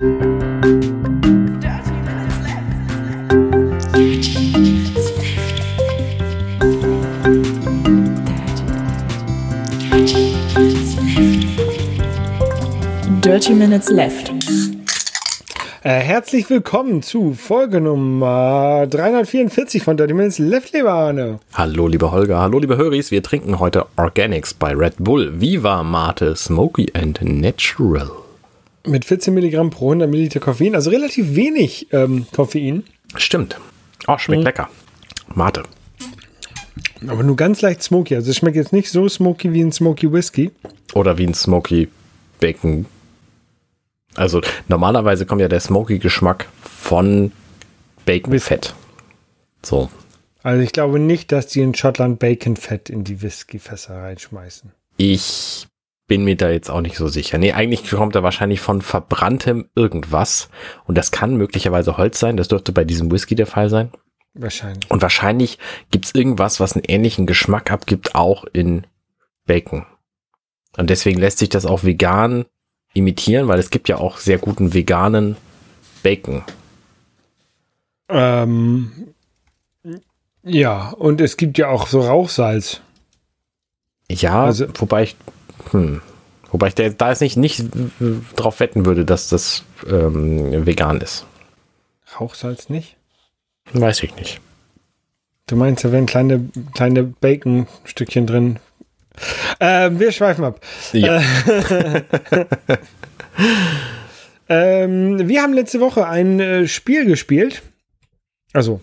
[0.00, 0.14] Dirty
[13.52, 14.32] Minutes Left.
[15.82, 21.40] Äh, herzlich willkommen zu Folge Nummer 344 von Dirty Minutes Left, lieber Arne.
[21.52, 22.38] Hallo, lieber Holger.
[22.38, 23.10] Hallo, liebe Höris.
[23.10, 25.42] Wir trinken heute Organics bei Red Bull.
[25.42, 28.08] Viva Mate Smoky and Natural.
[28.86, 32.84] Mit 14 Milligramm pro 100 Milliliter Koffein, also relativ wenig ähm, Koffein.
[33.16, 33.58] Stimmt.
[34.06, 34.44] Oh, schmeckt Mhm.
[34.46, 34.70] lecker.
[35.34, 35.62] Mate.
[37.06, 38.14] Aber nur ganz leicht smoky.
[38.14, 40.50] Also es schmeckt jetzt nicht so smoky wie ein Smoky Whisky.
[40.94, 41.88] Oder wie ein Smoky
[42.40, 42.86] Bacon.
[44.16, 47.32] Also normalerweise kommt ja der Smoky Geschmack von
[48.06, 48.74] Baconfett.
[49.62, 49.88] So.
[50.42, 54.72] Also ich glaube nicht, dass die in Schottland Baconfett in die Whiskyfässer reinschmeißen.
[54.96, 55.66] Ich
[56.10, 57.38] bin mir da jetzt auch nicht so sicher.
[57.38, 60.48] Nee, eigentlich kommt er wahrscheinlich von verbranntem irgendwas.
[60.86, 62.36] Und das kann möglicherweise Holz sein.
[62.36, 63.92] Das dürfte bei diesem Whisky der Fall sein.
[64.34, 64.90] Wahrscheinlich.
[64.90, 65.58] Und wahrscheinlich
[65.92, 68.88] gibt's irgendwas, was einen ähnlichen Geschmack abgibt, auch in
[69.46, 69.86] Bacon.
[70.76, 72.44] Und deswegen lässt sich das auch vegan
[72.92, 75.36] imitieren, weil es gibt ja auch sehr guten veganen
[76.02, 76.42] Bacon.
[78.08, 79.14] Ähm,
[80.42, 82.80] ja, und es gibt ja auch so Rauchsalz.
[84.10, 85.16] Ja, Also- wobei ich,
[85.70, 86.02] hm,
[86.52, 87.64] wobei ich da, jetzt nicht, nicht
[88.36, 91.26] drauf wetten würde, dass das ähm, vegan ist.
[92.18, 92.96] Rauchsalz nicht?
[93.72, 94.40] Weiß ich nicht.
[95.46, 98.58] Du meinst, da wären kleine, kleine Bacon-Stückchen drin.
[99.58, 100.60] Ähm, wir schweifen ab.
[100.92, 101.22] Ja.
[104.50, 107.62] Ähm, wir haben letzte Woche ein äh, Spiel gespielt.
[108.52, 108.80] Also,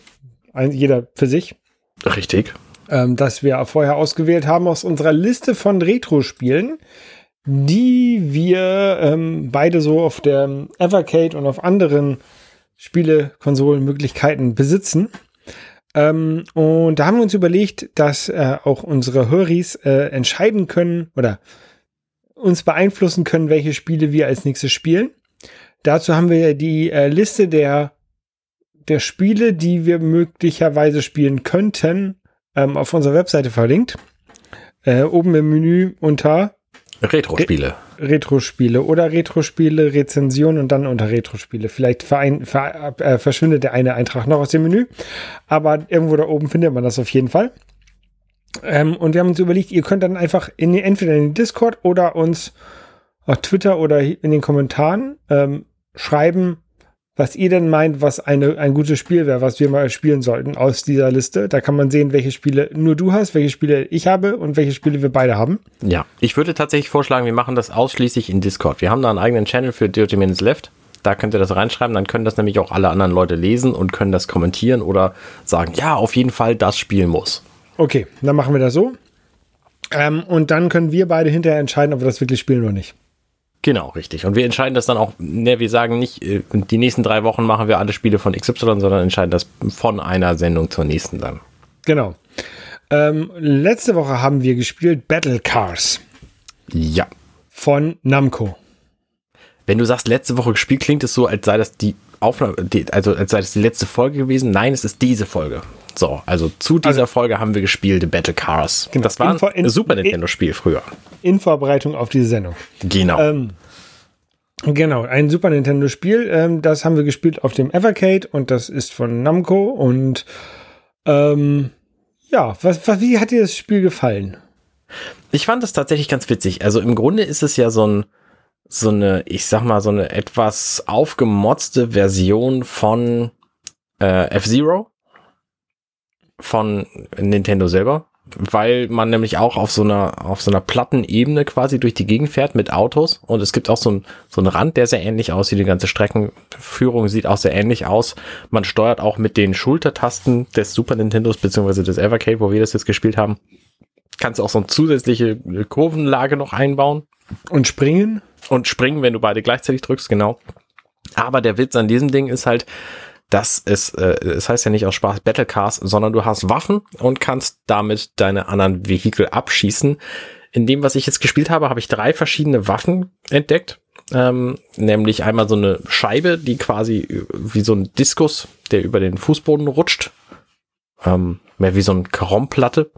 [0.53, 1.55] ein, jeder für sich.
[2.05, 2.53] Richtig.
[2.89, 6.77] ähm, das wir vorher ausgewählt haben aus unserer Liste von Retro-Spielen,
[7.47, 12.17] die wir ähm, beide so auf der Evercade und auf anderen
[12.75, 15.09] Spielekonsolenmöglichkeiten besitzen.
[15.95, 21.09] Ähm, und da haben wir uns überlegt, dass äh, auch unsere Höris äh, entscheiden können
[21.15, 21.39] oder
[22.35, 25.11] uns beeinflussen können, welche Spiele wir als nächstes spielen.
[25.83, 27.93] Dazu haben wir die äh, Liste der,
[28.89, 32.19] der Spiele, die wir möglicherweise spielen könnten,
[32.55, 33.97] ähm, auf unserer Webseite verlinkt.
[34.83, 36.56] Äh, oben im Menü unter
[37.01, 37.75] Retro-Spiele.
[37.99, 41.69] Retro-Spiele oder Retro-Spiele, Rezension und dann unter Retro-Spiele.
[41.69, 44.87] Vielleicht verein, ver, äh, verschwindet der eine Eintrag noch aus dem Menü,
[45.47, 47.51] aber irgendwo da oben findet man das auf jeden Fall.
[48.63, 51.79] Ähm, und wir haben uns überlegt, ihr könnt dann einfach in, entweder in den Discord
[51.83, 52.53] oder uns
[53.25, 55.65] auf Twitter oder in den Kommentaren ähm,
[55.95, 56.57] schreiben,
[57.17, 60.55] was ihr denn meint, was eine, ein gutes Spiel wäre, was wir mal spielen sollten
[60.55, 61.49] aus dieser Liste.
[61.49, 64.71] Da kann man sehen, welche Spiele nur du hast, welche Spiele ich habe und welche
[64.71, 65.59] Spiele wir beide haben.
[65.81, 68.81] Ja, ich würde tatsächlich vorschlagen, wir machen das ausschließlich in Discord.
[68.81, 70.71] Wir haben da einen eigenen Channel für Dirty Minutes Left.
[71.03, 73.93] Da könnt ihr das reinschreiben, dann können das nämlich auch alle anderen Leute lesen und
[73.93, 75.13] können das kommentieren oder
[75.45, 77.43] sagen, ja, auf jeden Fall, das Spiel muss.
[77.77, 78.93] Okay, dann machen wir das so.
[79.91, 82.95] Ähm, und dann können wir beide hinterher entscheiden, ob wir das wirklich spielen oder nicht.
[83.63, 84.25] Genau, richtig.
[84.25, 87.43] Und wir entscheiden das dann auch, ne, wir sagen nicht, äh, die nächsten drei Wochen
[87.43, 91.39] machen wir alle Spiele von XY, sondern entscheiden das von einer Sendung zur nächsten dann.
[91.85, 92.15] Genau.
[92.89, 95.99] Ähm, letzte Woche haben wir gespielt Battle Cars
[96.71, 97.07] Ja.
[97.49, 98.55] von Namco.
[99.65, 102.55] Wenn du sagst, letzte Woche gespielt, klingt es so, als sei das die Aufnahme,
[102.91, 104.51] also als sei das die letzte Folge gewesen.
[104.51, 105.61] Nein, es ist diese Folge.
[105.97, 108.89] So, also zu dieser Also- Folge haben wir gespielt Battle Cars.
[108.91, 109.03] Genau.
[109.03, 110.83] Das war in- ein Super Nintendo-Spiel früher.
[111.21, 112.55] In Vorbereitung auf diese Sendung.
[112.81, 113.19] Genau.
[113.19, 113.49] Ähm,
[114.63, 116.29] genau, ein Super Nintendo-Spiel.
[116.31, 119.69] Ähm, das haben wir gespielt auf dem Evercade und das ist von Namco.
[119.69, 120.25] Und
[121.05, 121.71] ähm,
[122.29, 124.37] ja, was, was, wie hat dir das Spiel gefallen?
[125.31, 126.63] Ich fand das tatsächlich ganz witzig.
[126.63, 128.05] Also im Grunde ist es ja so ein,
[128.69, 133.31] so eine, ich sag mal, so eine etwas aufgemotzte Version von
[134.01, 134.91] äh, F-Zero
[136.39, 136.85] von
[137.19, 138.05] Nintendo selber,
[138.37, 142.05] weil man nämlich auch auf so einer, auf so einer platten Ebene quasi durch die
[142.05, 145.01] Gegend fährt mit Autos und es gibt auch so, ein, so einen Rand, der sehr
[145.01, 145.59] ähnlich aussieht.
[145.59, 148.15] Die ganze Streckenführung sieht auch sehr ähnlich aus.
[148.49, 152.73] Man steuert auch mit den Schultertasten des Super Nintendos beziehungsweise des Evercade, wo wir das
[152.73, 153.37] jetzt gespielt haben,
[154.19, 155.37] kannst du auch so eine zusätzliche
[155.69, 157.03] Kurvenlage noch einbauen
[157.49, 158.21] Und springen?
[158.49, 160.39] und springen, wenn du beide gleichzeitig drückst, genau.
[161.15, 162.65] Aber der Witz an diesem Ding ist halt,
[163.29, 166.81] dass es, äh, es heißt ja nicht aus Spaß Battle Cars, sondern du hast Waffen
[166.99, 169.97] und kannst damit deine anderen Vehikel abschießen.
[170.51, 173.81] In dem, was ich jetzt gespielt habe, habe ich drei verschiedene Waffen entdeckt.
[174.13, 179.17] Ähm, nämlich einmal so eine Scheibe, die quasi wie so ein Diskus, der über den
[179.17, 180.11] Fußboden rutscht.
[181.03, 182.91] Ähm, mehr wie so eine Karomplatte.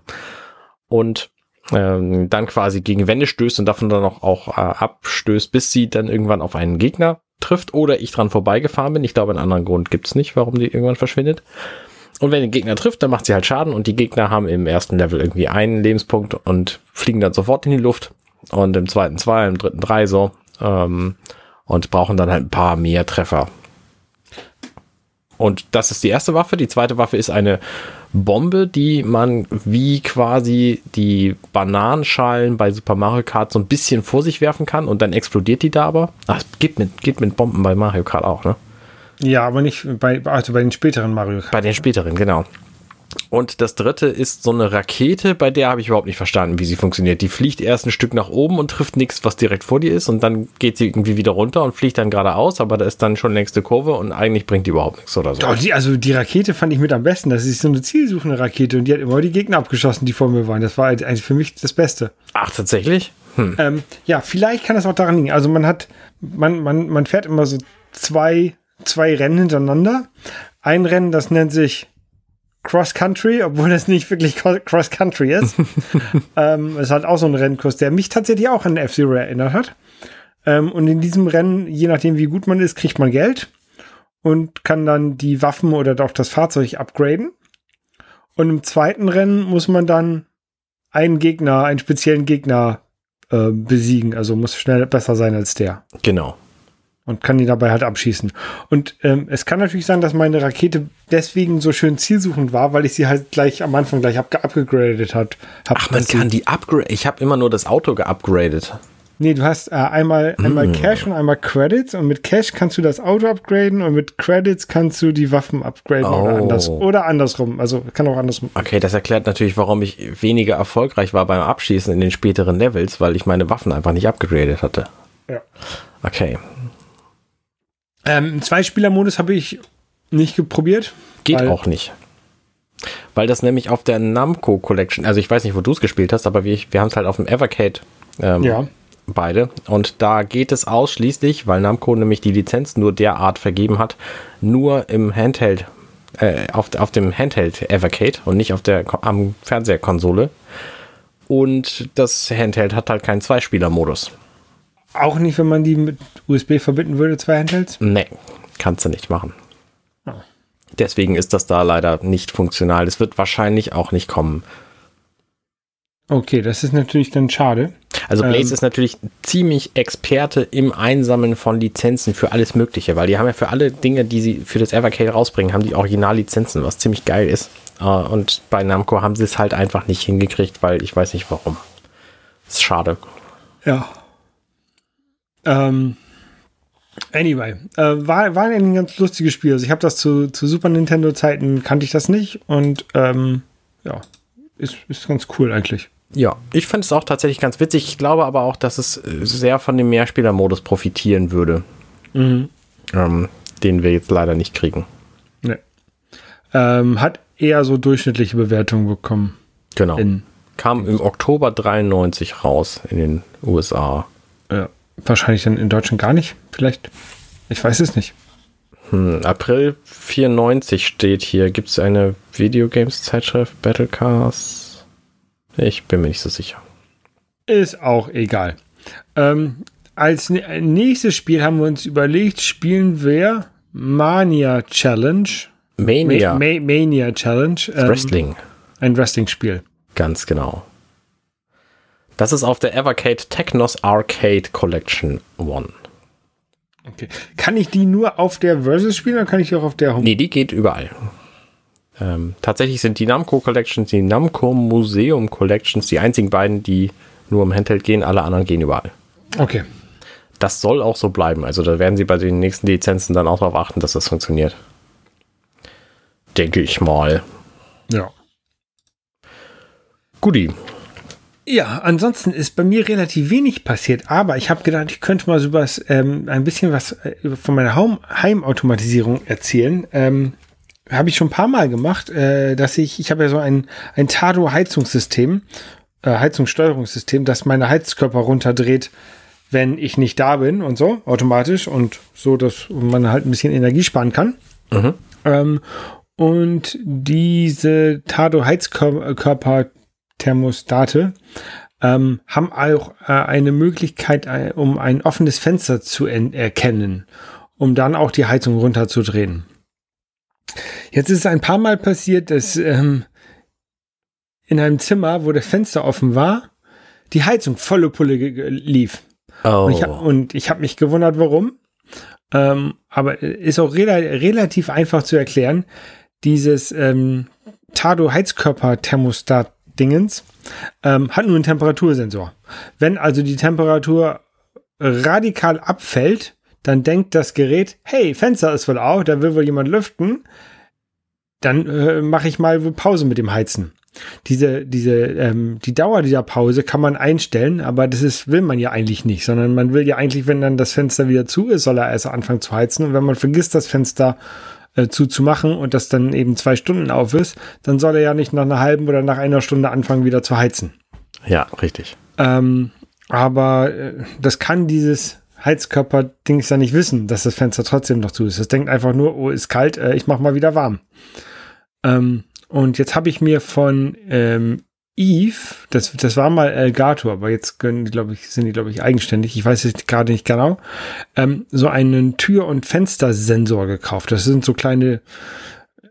[0.88, 1.32] Und
[1.72, 5.90] ähm, dann quasi gegen Wände stößt und davon dann auch, auch äh, abstößt, bis sie
[5.90, 9.04] dann irgendwann auf einen Gegner trifft oder ich dran vorbeigefahren bin.
[9.04, 11.44] Ich glaube, einen anderen Grund gibt's nicht, warum die irgendwann verschwindet.
[12.20, 14.68] Und wenn den Gegner trifft, dann macht sie halt Schaden und die Gegner haben im
[14.68, 18.12] ersten Level irgendwie einen Lebenspunkt und fliegen dann sofort in die Luft
[18.52, 21.16] und im zweiten zwei, im dritten drei so ähm,
[21.66, 23.48] und brauchen dann halt ein paar mehr Treffer.
[25.38, 26.58] Und das ist die erste Waffe.
[26.58, 27.60] Die zweite Waffe ist eine
[28.14, 34.24] Bombe, die man wie quasi die Bananenschalen bei Super Mario Kart so ein bisschen vor
[34.24, 36.12] sich werfen kann und dann explodiert die da aber.
[36.28, 38.56] Ach, geht mit, geht mit Bomben bei Mario Kart auch, ne?
[39.20, 41.52] Ja, aber nicht bei, also bei den späteren Mario Kart.
[41.52, 42.46] Bei den späteren, genau.
[43.30, 46.66] Und das dritte ist so eine Rakete, bei der habe ich überhaupt nicht verstanden, wie
[46.66, 47.22] sie funktioniert.
[47.22, 50.10] Die fliegt erst ein Stück nach oben und trifft nichts, was direkt vor dir ist,
[50.10, 53.16] und dann geht sie irgendwie wieder runter und fliegt dann geradeaus, aber da ist dann
[53.16, 55.48] schon nächste Kurve und eigentlich bringt die überhaupt nichts oder so.
[55.48, 57.30] Oh, die, also die Rakete fand ich mit am besten.
[57.30, 60.30] Das ist so eine zielsuchende Rakete und die hat immer die Gegner abgeschossen, die vor
[60.30, 60.62] mir waren.
[60.62, 62.12] Das war eigentlich für mich das Beste.
[62.34, 63.12] Ach, tatsächlich?
[63.36, 63.56] Hm.
[63.58, 65.32] Ähm, ja, vielleicht kann das auch daran liegen.
[65.32, 65.88] Also man hat,
[66.20, 67.58] man, man, man fährt immer so
[67.92, 70.08] zwei zwei Rennen hintereinander.
[70.62, 71.88] Ein Rennen, das nennt sich
[72.64, 75.56] Cross Country, obwohl das nicht wirklich Cross Country ist.
[76.36, 79.76] ähm, es hat auch so einen Rennkurs, der mich tatsächlich auch an F-Zero erinnert hat.
[80.46, 83.50] Ähm, und in diesem Rennen, je nachdem wie gut man ist, kriegt man Geld
[84.22, 87.32] und kann dann die Waffen oder doch das Fahrzeug upgraden.
[88.36, 90.26] Und im zweiten Rennen muss man dann
[90.92, 92.82] einen Gegner, einen speziellen Gegner
[93.30, 94.16] äh, besiegen.
[94.16, 95.84] Also muss schnell besser sein als der.
[96.04, 96.38] Genau
[97.10, 98.32] und kann die dabei halt abschießen.
[98.70, 102.86] Und ähm, es kann natürlich sein, dass meine Rakete deswegen so schön zielsuchend war, weil
[102.86, 105.38] ich sie halt gleich am Anfang gleich ab geupgradet hat.
[105.68, 106.86] Hab, Ach, man kann die upgrade.
[106.90, 108.74] Ich habe immer nur das Auto geupgradet.
[109.22, 110.46] Nee, du hast äh, einmal, mm.
[110.46, 114.18] einmal Cash und einmal Credits und mit Cash kannst du das Auto upgraden und mit
[114.18, 116.22] Credits kannst du die Waffen upgraden oh.
[116.22, 117.60] oder, anders, oder andersrum.
[117.60, 118.50] Also kann auch andersrum.
[118.54, 123.02] Okay, das erklärt natürlich, warum ich weniger erfolgreich war beim Abschießen in den späteren Levels,
[123.02, 124.86] weil ich meine Waffen einfach nicht upgradet hatte.
[125.28, 125.42] Ja.
[126.02, 126.38] Okay,
[128.06, 129.60] ähm, Zwei-Spieler-Modus habe ich
[130.12, 130.94] nicht geprobiert.
[131.24, 131.92] Geht auch nicht.
[133.14, 136.14] Weil das nämlich auf der Namco Collection, also ich weiß nicht, wo du es gespielt
[136.14, 137.82] hast, aber wir, wir haben es halt auf dem Evercade
[138.22, 138.68] ähm, ja.
[139.06, 139.50] beide.
[139.68, 143.98] Und da geht es ausschließlich, weil Namco nämlich die Lizenz nur derart vergeben hat,
[144.40, 145.66] nur im Handheld,
[146.20, 150.30] äh, auf, auf dem Handheld Evercade und nicht auf der am Fernseherkonsole.
[151.28, 154.12] Und das Handheld hat halt keinen Zweispieler-Modus.
[154.94, 155.98] Auch nicht, wenn man die mit
[156.28, 157.78] USB verbinden würde, zwei Handhelds?
[157.80, 158.08] Nee,
[158.58, 159.34] kannst du nicht machen.
[160.06, 160.14] Oh.
[160.78, 162.88] Deswegen ist das da leider nicht funktional.
[162.88, 164.44] Es wird wahrscheinlich auch nicht kommen.
[166.10, 167.74] Okay, das ist natürlich dann schade.
[168.08, 173.06] Also Blaze ähm, ist natürlich ziemlich Experte im Einsammeln von Lizenzen für alles Mögliche, weil
[173.06, 176.64] die haben ja für alle Dinge, die sie für das Evercade rausbringen, haben die Originallizenzen,
[176.64, 177.52] was ziemlich geil ist.
[177.80, 181.30] Äh, und bei Namco haben sie es halt einfach nicht hingekriegt, weil ich weiß nicht
[181.30, 181.58] warum.
[182.46, 182.98] Das ist schade.
[183.64, 183.88] Ja.
[185.46, 185.98] Ähm,
[187.12, 189.54] anyway, äh, war, war ein ganz lustiges Spiel.
[189.54, 193.42] Also ich habe das zu, zu Super Nintendo-Zeiten, kannte ich das nicht und ähm,
[193.84, 194.02] ja,
[194.58, 195.90] ist, ist ganz cool eigentlich.
[196.14, 197.88] Ja, ich finde es auch tatsächlich ganz witzig.
[197.88, 201.64] Ich glaube aber auch, dass es sehr von dem Mehrspieler-Modus profitieren würde.
[202.14, 202.50] Mhm.
[202.94, 203.30] Ähm,
[203.64, 204.86] den wir jetzt leider nicht kriegen.
[205.42, 205.58] Nee.
[206.54, 209.38] Ähm, hat eher so durchschnittliche Bewertungen bekommen.
[209.76, 210.00] Genau.
[210.58, 214.08] Kam im Oktober 93 raus in den USA.
[215.10, 216.92] Wahrscheinlich dann in Deutschland gar nicht, vielleicht.
[217.50, 218.14] Ich weiß es nicht.
[218.92, 221.50] Hm, April 94 steht hier.
[221.50, 224.86] Gibt es eine Videogames-Zeitschrift Battlecars?
[225.58, 226.62] Ich bin mir nicht so sicher.
[227.48, 228.58] Ist auch egal.
[229.16, 229.64] Ähm,
[229.96, 235.28] als nächstes Spiel haben wir uns überlegt, spielen wir Mania Challenge.
[235.78, 236.34] Mania.
[236.34, 237.60] Ma Ma Mania Challenge.
[237.76, 238.36] Ähm, Wrestling.
[238.80, 239.64] Ein Wrestling-Spiel.
[239.96, 240.64] Ganz genau.
[242.20, 245.70] Das ist auf der Evercade Technos Arcade Collection One.
[246.86, 247.08] Okay.
[247.38, 249.94] Kann ich die nur auf der Versus spielen oder kann ich die auch auf der
[249.94, 250.04] Home?
[250.04, 250.90] Nee, die geht überall.
[252.02, 256.92] Ähm, tatsächlich sind die Namco Collections, die Namco Museum Collections die einzigen beiden, die
[257.30, 258.04] nur im Handheld gehen.
[258.04, 258.92] Alle anderen gehen überall.
[259.38, 259.64] Okay.
[260.40, 261.46] Das soll auch so bleiben.
[261.46, 264.58] Also da werden sie bei den nächsten Lizenzen dann auch darauf achten, dass das funktioniert.
[266.36, 267.24] Denke ich mal.
[267.90, 268.12] Ja.
[270.20, 270.52] Guti.
[271.52, 275.40] Ja, ansonsten ist bei mir relativ wenig passiert, aber ich habe gedacht, ich könnte mal
[275.40, 279.88] so was, ähm, ein bisschen was äh, von meiner Home Heimautomatisierung erzählen.
[279.92, 280.34] Ähm,
[280.92, 283.66] habe ich schon ein paar Mal gemacht, äh, dass ich, ich habe ja so ein,
[283.96, 285.42] ein Tado-Heizungssystem,
[286.04, 288.92] äh, Heizungssteuerungssystem, das meine Heizkörper runterdreht,
[289.50, 293.52] wenn ich nicht da bin und so, automatisch und so, dass man halt ein bisschen
[293.52, 294.36] Energie sparen kann.
[294.72, 294.94] Mhm.
[295.26, 295.62] Ähm,
[296.16, 299.72] und diese Tado Heizkörper
[300.20, 301.14] Thermostate
[301.82, 307.06] ähm, haben auch äh, eine Möglichkeit, äh, um ein offenes Fenster zu erkennen,
[307.58, 309.46] um dann auch die Heizung runterzudrehen.
[310.92, 313.06] Jetzt ist es ein paar Mal passiert, dass ähm,
[314.46, 316.52] in einem Zimmer, wo das Fenster offen war,
[317.14, 319.04] die Heizung volle Pulle lief.
[319.44, 319.72] Oh.
[320.02, 321.60] Und ich, habe mich gewundert, warum.
[322.34, 325.66] Ähm, aber ist auch rela relativ einfach zu erklären.
[326.24, 327.28] Dieses ähm,
[327.74, 328.82] Tado Heizkörper
[329.80, 330.24] Thermostat-Dingens
[330.84, 332.34] ähm, hat nur einen Temperatursensor.
[332.78, 334.22] Wenn also die Temperatur
[334.80, 339.70] radikal abfällt, dann denkt das Gerät, hey, Fenster ist wohl auf, da will wohl jemand
[339.70, 340.24] lüften.
[341.42, 343.72] Dann äh, mache ich mal Pause mit dem Heizen.
[344.28, 348.60] Diese, diese, ähm, die Dauer dieser Pause kann man einstellen, aber das ist, will man
[348.60, 351.64] ja eigentlich nicht, sondern man will ja eigentlich, wenn dann das Fenster wieder zu ist,
[351.64, 352.86] soll er erst anfangen zu heizen.
[352.86, 354.18] Und wenn man vergisst, das Fenster
[354.80, 358.34] äh, zuzumachen und das dann eben zwei Stunden auf ist, dann soll er ja nicht
[358.34, 360.74] nach einer halben oder nach einer Stunde anfangen, wieder zu heizen.
[361.26, 361.98] Ja, richtig.
[362.18, 362.72] Ähm,
[363.10, 368.26] aber äh, das kann dieses Heizkörper-Dings ja nicht wissen, dass das Fenster trotzdem noch zu
[368.26, 368.40] ist.
[368.40, 370.80] Es denkt einfach nur, oh, ist kalt, äh, ich mach mal wieder warm.
[371.84, 374.64] Ähm, und jetzt habe ich mir von ähm,
[375.00, 378.70] Eve, das, das war mal Elgato, aber jetzt können die, glaube ich, sind die, glaube
[378.70, 379.38] ich, eigenständig.
[379.38, 380.58] Ich weiß es gerade nicht genau.
[381.16, 384.12] Ähm, so einen Tür- und Fenstersensor gekauft.
[384.12, 385.00] Das sind so kleine,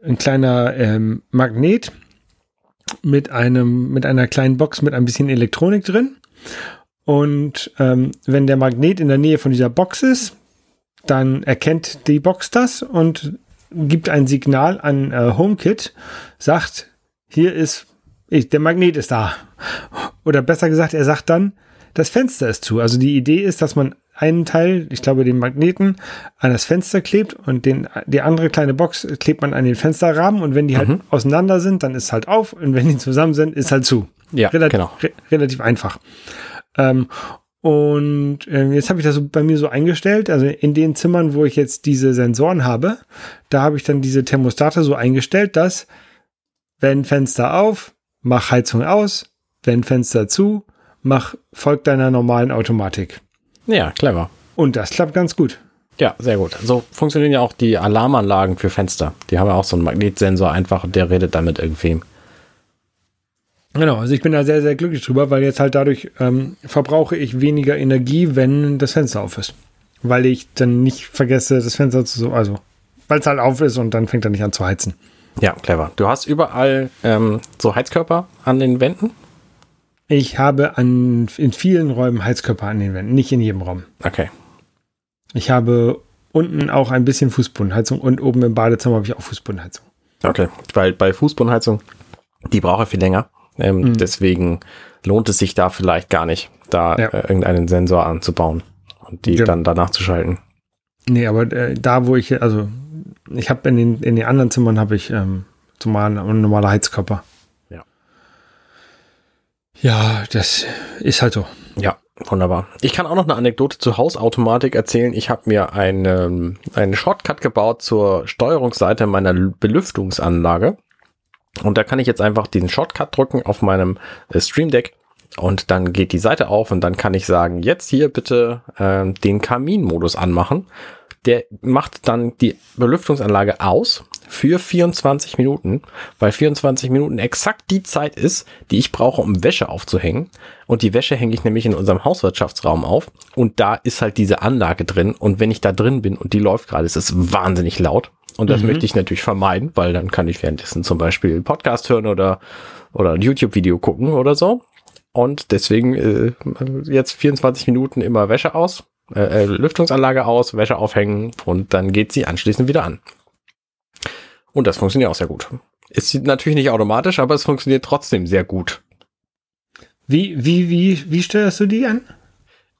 [0.04, 1.90] ein kleiner ähm, Magnet
[3.02, 6.16] mit einem, mit einer kleinen Box mit ein bisschen Elektronik drin.
[7.06, 10.36] Und ähm, wenn der Magnet in der Nähe von dieser Box ist,
[11.06, 13.38] dann erkennt die Box das und
[13.72, 15.94] gibt ein Signal an äh, HomeKit,
[16.38, 16.88] sagt,
[17.30, 17.86] hier ist,
[18.28, 19.35] ich, der Magnet ist da.
[20.25, 21.52] Oder besser gesagt, er sagt dann,
[21.94, 22.80] das Fenster ist zu.
[22.80, 25.97] Also die Idee ist, dass man einen Teil, ich glaube den Magneten,
[26.38, 30.42] an das Fenster klebt und den, die andere kleine Box klebt man an den Fensterrahmen
[30.42, 31.00] und wenn die halt mhm.
[31.11, 34.08] auseinander sind, dann ist halt auf und wenn die zusammen sind, ist halt zu.
[34.32, 34.90] Ja, relativ, genau.
[35.00, 35.99] Re relativ einfach.
[36.76, 37.08] Ähm,
[37.61, 41.35] und äh, jetzt habe ich das so bei mir so eingestellt, also in den Zimmern,
[41.35, 42.99] wo ich jetzt diese Sensoren habe,
[43.50, 45.87] da habe ich dann diese Thermostate so eingestellt, dass
[46.80, 47.94] wenn Fenster auf,
[48.28, 49.26] mach Heizung aus,
[49.64, 50.64] wenn Fenster zu,
[51.02, 53.20] mach folgt deiner normalen Automatik.
[53.66, 54.30] Ja, clever.
[54.54, 55.58] Und das klappt ganz gut.
[55.99, 56.56] Ja, sehr gut.
[56.62, 59.14] So funktionieren ja auch die Alarmanlagen für Fenster.
[59.30, 62.02] Die haben ja auch so einen Magnetsensor einfach und der redet dann mit irgendwem.
[63.75, 67.16] Genau, also ich bin da sehr, sehr glücklich drüber, weil jetzt halt dadurch ähm, verbrauche
[67.16, 69.54] ich weniger Energie, wenn das Fenster auf ist.
[70.02, 72.61] Weil ich dann nicht vergesse, das Fenster zu, also,
[73.08, 74.94] weil es halt auf ist und dann fängt er nicht an zu heizen.
[75.40, 75.90] Ja, clever.
[75.97, 79.11] Du hast überall ähm, so Heizkörper an den Wänden?
[80.09, 83.85] Ich habe an, in vielen Räumen Heizkörper an den Wänden, nicht in jedem Raum.
[84.02, 84.30] Okay.
[85.35, 86.00] Ich habe
[86.33, 89.85] unten auch ein bisschen Fußbodenheizung und oben im Badezimmer habe ich auch Fußbodenheizung.
[90.23, 91.80] Okay, weil bei Fußbodenheizung,
[92.52, 93.28] die brauche ich viel länger.
[93.59, 93.99] Ähm, mhm.
[93.99, 94.61] Deswegen
[95.04, 97.09] lohnt es sich da vielleicht gar nicht, da ja.
[97.09, 98.62] äh, irgendeinen Sensor anzubauen
[99.00, 99.45] und die ja.
[99.45, 100.38] dann danach zu schalten.
[101.09, 102.68] Nee, aber äh, da, wo ich, also
[103.35, 105.44] ich habe in den, in den anderen Zimmern habe ich ähm,
[105.78, 107.23] zumal normale Heizkörper.
[107.70, 107.85] Ja.
[109.80, 110.66] Ja, das
[111.00, 111.47] ist halt so.
[111.76, 112.66] Ja, wunderbar.
[112.80, 115.12] Ich kann auch noch eine Anekdote zur Hausautomatik erzählen.
[115.12, 120.76] Ich habe mir eine, einen Shortcut gebaut zur Steuerungsseite meiner Belüftungsanlage.
[121.62, 124.94] Und da kann ich jetzt einfach den Shortcut drücken auf meinem äh, Stream Deck
[125.37, 129.12] und dann geht die Seite auf und dann kann ich sagen, jetzt hier bitte äh,
[129.12, 130.66] den Kaminmodus anmachen.
[131.26, 135.82] Der macht dann die Belüftungsanlage aus für 24 Minuten,
[136.18, 140.30] weil 24 Minuten exakt die Zeit ist, die ich brauche, um Wäsche aufzuhängen.
[140.66, 143.10] Und die Wäsche hänge ich nämlich in unserem Hauswirtschaftsraum auf.
[143.34, 145.14] Und da ist halt diese Anlage drin.
[145.14, 148.10] Und wenn ich da drin bin und die läuft gerade, ist es wahnsinnig laut.
[148.37, 148.68] Und das mhm.
[148.68, 152.38] möchte ich natürlich vermeiden, weil dann kann ich währenddessen zum Beispiel Podcast hören oder,
[152.92, 154.62] oder ein YouTube-Video gucken oder so.
[155.12, 156.32] Und deswegen äh,
[156.84, 158.84] jetzt 24 Minuten immer Wäsche aus,
[159.14, 163.00] äh, äh, Lüftungsanlage aus, Wäsche aufhängen und dann geht sie anschließend wieder an.
[164.52, 165.48] Und das funktioniert auch sehr gut.
[165.90, 168.82] Ist natürlich nicht automatisch, aber es funktioniert trotzdem sehr gut.
[170.06, 172.02] Wie, wie, wie, wie steuerst du die an?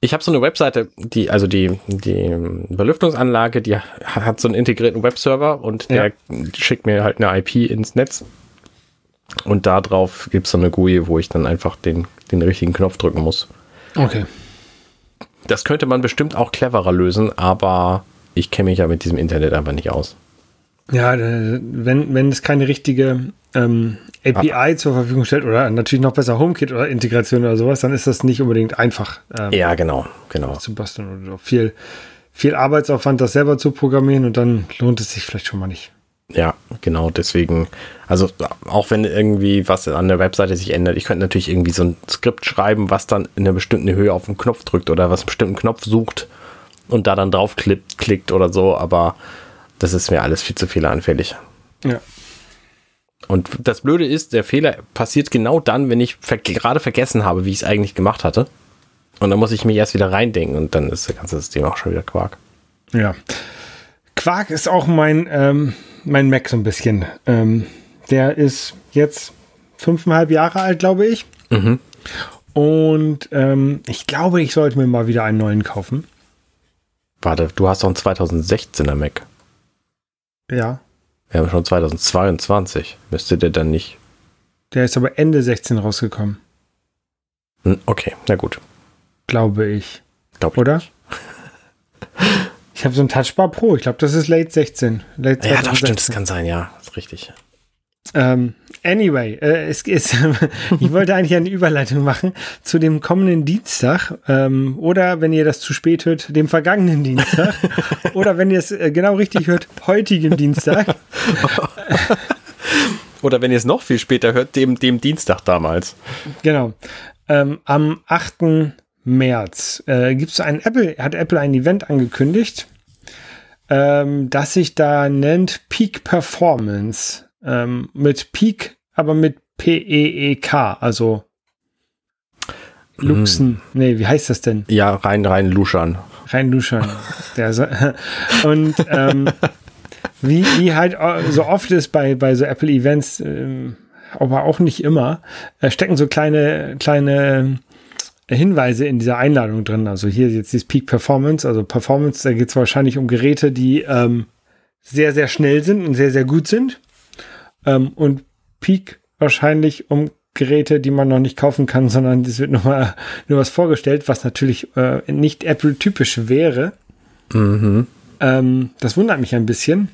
[0.01, 2.35] Ich habe so eine Webseite, die, also die, die
[2.69, 6.45] Belüftungsanlage, die hat so einen integrierten Webserver und der ja.
[6.55, 8.23] schickt mir halt eine IP ins Netz.
[9.43, 12.73] Und da drauf gibt es so eine GUI, wo ich dann einfach den, den richtigen
[12.73, 13.47] Knopf drücken muss.
[13.95, 14.25] Okay.
[15.47, 18.03] Das könnte man bestimmt auch cleverer lösen, aber
[18.33, 20.15] ich kenne mich ja mit diesem Internet einfach nicht aus.
[20.91, 24.75] Ja, äh, wenn, wenn es keine richtige ähm, API ah.
[24.75, 28.23] zur Verfügung stellt oder natürlich noch besser HomeKit oder Integration oder sowas, dann ist das
[28.23, 29.19] nicht unbedingt einfach.
[29.37, 30.55] Ähm, ja, genau, genau.
[30.55, 31.73] Zu basteln oder viel,
[32.31, 35.91] viel Arbeitsaufwand, das selber zu programmieren und dann lohnt es sich vielleicht schon mal nicht.
[36.31, 37.67] Ja, genau, deswegen,
[38.07, 38.29] also
[38.67, 41.97] auch wenn irgendwie was an der Webseite sich ändert, ich könnte natürlich irgendwie so ein
[42.07, 45.27] Skript schreiben, was dann in einer bestimmten Höhe auf den Knopf drückt oder was einen
[45.27, 46.27] bestimmten Knopf sucht
[46.87, 49.15] und da dann drauf klickt oder so, aber
[49.79, 51.35] das ist mir alles viel zu fehleranfällig.
[51.83, 51.99] Ja.
[53.27, 57.45] Und das Blöde ist, der Fehler passiert genau dann, wenn ich ver gerade vergessen habe,
[57.45, 58.47] wie ich es eigentlich gemacht hatte.
[59.19, 61.77] Und dann muss ich mich erst wieder reindenken und dann ist das ganze System auch
[61.77, 62.37] schon wieder Quark.
[62.93, 63.15] Ja.
[64.15, 67.05] Quark ist auch mein, ähm, mein Mac so ein bisschen.
[67.25, 67.65] Ähm,
[68.09, 69.33] der ist jetzt
[69.77, 71.25] fünfeinhalb Jahre alt, glaube ich.
[71.49, 71.79] Mhm.
[72.53, 76.05] Und ähm, ich glaube, ich sollte mir mal wieder einen neuen kaufen.
[77.21, 79.25] Warte, du hast doch einen 2016er Mac.
[80.49, 80.79] Ja.
[81.29, 82.97] Wir haben schon 2022.
[83.11, 83.97] Müsste der dann nicht.
[84.73, 86.39] Der ist aber Ende 16 rausgekommen.
[87.63, 88.59] Hm, okay, na gut.
[89.27, 90.01] Glaube ich.
[90.39, 90.75] Glaub ich Oder?
[90.75, 90.91] nicht.
[92.79, 93.75] Ich habe so ein Touchbar Pro.
[93.75, 95.03] Ich glaube, das ist Late 16.
[95.17, 96.15] Late Ja, doch, stimmt, das 2016.
[96.15, 96.71] kann sein, ja.
[96.79, 97.33] Ist richtig.
[98.13, 100.15] Ähm, anyway, äh, es ist,
[100.79, 102.31] ich wollte eigentlich eine Überleitung machen
[102.61, 107.53] zu dem kommenden Dienstag ähm, oder wenn ihr das zu spät hört, dem vergangenen Dienstag
[108.13, 110.95] oder wenn ihr es äh, genau richtig hört, heutigen Dienstag.
[113.21, 115.97] Oder wenn ihr es noch viel später hört, dem, dem Dienstag damals.
[116.41, 116.71] Genau.
[117.27, 118.35] Ähm, am 8.
[119.03, 122.67] März äh, gibt es ein Apple, hat Apple ein Event angekündigt,
[123.69, 127.25] ähm, das sich da nennt Peak Performance.
[127.43, 131.23] Ähm, mit Peak, aber mit P-E-E-K, also
[132.97, 133.61] Luxen.
[133.73, 134.65] Nee, wie heißt das denn?
[134.67, 135.97] Ja, rein, rein luschern.
[136.27, 137.65] Rein so,
[138.43, 139.29] und ähm,
[140.21, 140.97] wie, wie halt
[141.31, 143.77] so oft ist bei, bei so Apple-Events, ähm,
[144.17, 145.21] aber auch nicht immer,
[145.59, 147.59] äh, stecken so kleine, kleine
[148.35, 149.87] Hinweise in dieser Einladung drin.
[149.87, 153.81] Also hier jetzt dieses Peak Performance, also Performance, da geht es wahrscheinlich um Geräte, die
[153.81, 154.25] ähm,
[154.81, 156.79] sehr, sehr schnell sind und sehr, sehr gut sind.
[157.65, 158.23] Ähm, und
[158.59, 162.95] Peak wahrscheinlich um Geräte, die man noch nicht kaufen kann, sondern es wird nochmal
[163.27, 166.73] nur was vorgestellt, was natürlich äh, nicht Apple-typisch wäre.
[167.33, 167.87] Mhm.
[168.19, 169.89] Ähm, das wundert mich ein bisschen.